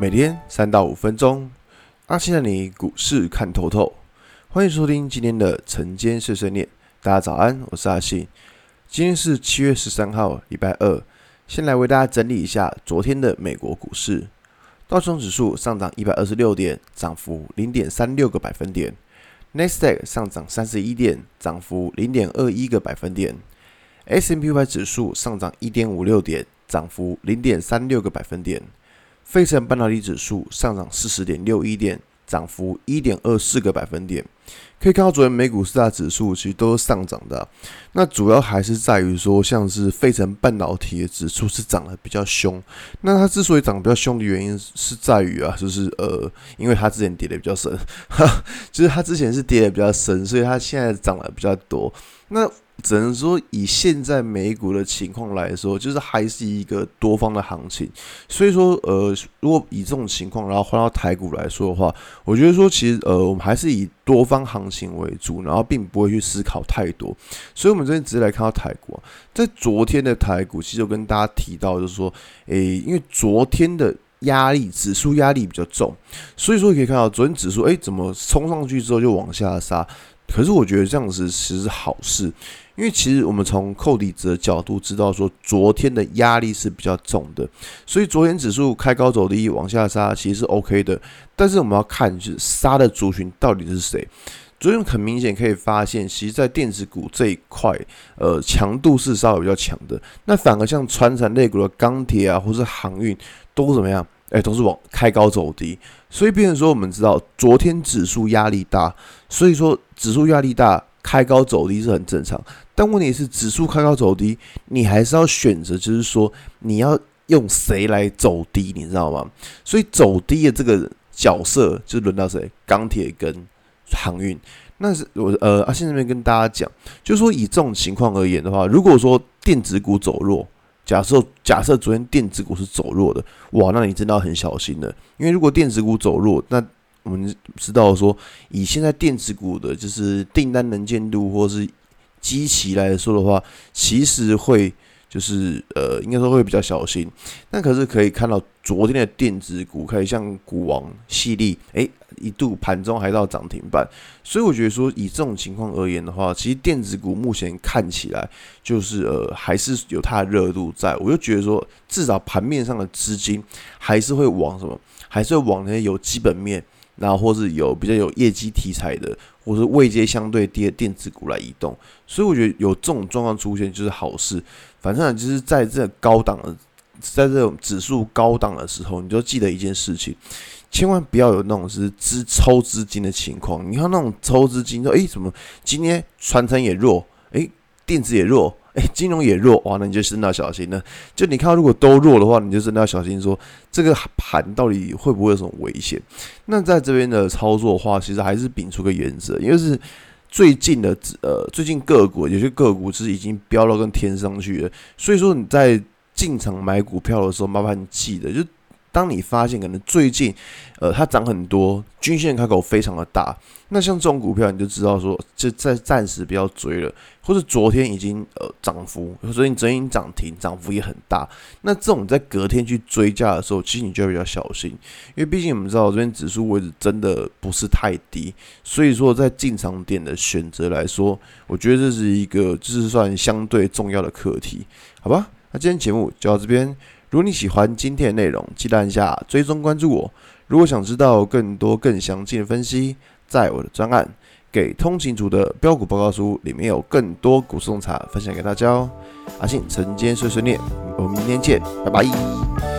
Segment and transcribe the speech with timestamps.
[0.00, 1.50] 每天三到五分钟，
[2.06, 3.92] 阿信带你股市看透透。
[4.48, 6.68] 欢迎收听今天的晨间碎碎念。
[7.02, 8.28] 大家早安，我是阿信。
[8.86, 11.02] 今天是七月十三号，礼拜二。
[11.48, 14.28] 先来为大家整理一下昨天的美国股市。
[14.86, 18.94] 道琼指数上涨一百二十六点，涨幅零点三六个百分点。
[19.50, 23.34] 纳斯达克上涨三十一点，涨幅零点二一个百分点。
[24.04, 28.62] S M P Y 指数上涨一点五六点，涨幅零点三六个百分点。
[29.28, 34.24] 费城半导体指数上涨四十点六一点，涨幅一点二四个百分点。
[34.80, 37.46] 可以看到，昨天美股四大指数其实都是上涨的。
[37.92, 42.62] 那主要还是在于说，像是费城半导体的指数是涨得比较凶。
[43.02, 47.70] 那它之所以涨得比较凶的原因是在于啊，就是呃，因为它之前跌得比较深，
[48.08, 48.24] 哈，
[48.72, 51.92] 就是它之前是跌得比较深，所以它现在涨得比较多。
[52.28, 57.90] 那只能说，以现在美股的情况来说，就是还是一个多方的行情。
[58.28, 61.92] 所以说，呃，如果以这种情况，然后换到台股来说的话，
[62.24, 67.14] 我觉得说，其实呃，我们还是以多方行情为主，然后并不会去思考太多。
[67.52, 68.98] 所以，我们这边直接来看到台股，
[69.34, 72.12] 在昨天的台股，其实我跟大家提到，就是说，
[72.46, 75.92] 诶，因为昨天的压力指数压力比较重，
[76.36, 79.84] 所以说可以看到，昨天指数诶，怎么冲上去之后就往下杀？
[80.30, 82.30] 可是我觉得这样子其实是好事。
[82.78, 87.46] 因为其实我们从扣底值的角度知道说，昨天的压力是比较重的，
[87.84, 90.98] 所以昨天指数开高走低往下杀，其实是 OK 的。
[91.34, 94.06] 但是我们要看就是杀的族群到底是谁。
[94.60, 97.76] 昨天很明显可以发现，其实，在电子股这一块，
[98.14, 100.00] 呃，强度是稍微比较强的。
[100.26, 103.16] 那反而像传产类股的钢铁啊，或是航运，
[103.54, 104.06] 都怎么样？
[104.30, 105.76] 哎，都是往开高走低。
[106.08, 108.94] 所以，变成说我们知道，昨天指数压力大，
[109.28, 110.84] 所以说指数压力大。
[111.02, 112.40] 开高走低是很正常，
[112.74, 119.30] 但问题是指数开高走低，你还是要选择，就是说你要用谁来走低，你知道吗？
[119.64, 122.50] 所以走低的这个角色就轮到谁？
[122.66, 123.46] 钢铁跟
[123.92, 124.38] 航运。
[124.78, 126.70] 那是我呃阿信这边跟大家讲，
[127.02, 130.46] 就是说以这种情况而言的话，如果说电子股走弱，
[130.86, 136.64] 假设假设昨天电子股是走弱的，哇，那你真的要很小心了，因为如果电子股走弱，那
[137.08, 138.14] 我们知道说，
[138.50, 141.66] 以现在电子股的就是订单能见度或是
[142.20, 143.42] 基期来说的话，
[143.72, 144.72] 其实会
[145.08, 147.10] 就是呃，应该说会比较小心。
[147.50, 153.88] 那可是可以看到，昨天的电子股可以像股王矽力，诶，一度盘中还到涨停板。
[154.22, 158.28] 所以我觉得说，以这种情况而言的话，其实电子股目前看起来
[158.62, 160.94] 就是呃，还是有它的热度在。
[160.96, 163.42] 我就觉得说，至少盘面上的资金
[163.78, 166.62] 还是会往什么，还是会往那些有基本面。
[166.98, 171.76] 然后，或是有比较有业绩题材的，或是位阶相对低的电子股来移动，
[172.06, 174.42] 所以我觉得有这种状况出现就是好事。
[174.80, 176.54] 反正就是在这高档的，
[177.00, 180.14] 在这种指数高档的时候，你就记得一件事情，
[180.70, 183.70] 千万不要有那种是资抽资金的情况。
[183.70, 185.32] 你看那种抽资金说，诶，怎么
[185.64, 187.50] 今天传承也弱，诶，
[187.86, 188.56] 电子也弱。
[188.78, 190.80] 哎，金融也弱哇，那你就真的要小心了。
[191.16, 193.36] 就你看，如果都弱的话，你就真的要小心，说
[193.72, 196.00] 这个盘到底会不会有什么危险？
[196.46, 199.78] 那在这边的操作的话，其实还是秉出个原则，因为是
[200.28, 205.82] 最近的呃，最近个股有些个股是已经飙到跟天上去了，所以说你在
[206.14, 208.42] 进场买股票的时候，麻烦你记得就。
[208.98, 210.34] 当你发现可能最近，
[210.80, 213.32] 呃，它涨很多，均线开口非常的大，
[213.68, 216.92] 那像这种股票，你就知道说，就在暂时不要追了，
[217.22, 221.28] 或者昨天已经呃涨幅，所以你昨天涨停，涨幅也很大，
[221.60, 224.70] 那这种在隔天去追价的时候，其实你就要比较小心，
[225.14, 231.16] 因为毕竟我们知道这边指数位置真的不是太低，所以说在进场点的选择来说，
[231.46, 234.66] 我觉得这是一个就是算相对重要的课题，
[235.00, 235.30] 好吧？
[235.52, 236.76] 那今天节目就到这边。
[237.10, 240.10] 如果你喜欢今天的内容，记得按下追踪关注我。
[240.46, 242.96] 如果想知道更多更详尽的分析，
[243.26, 244.04] 在我的专案
[244.52, 248.90] 《给通勤族的标股报告书》里面有更多股市洞察分享给大家哦。
[249.40, 250.58] 阿信晨间碎碎念，
[250.96, 252.77] 我们明天见，拜拜。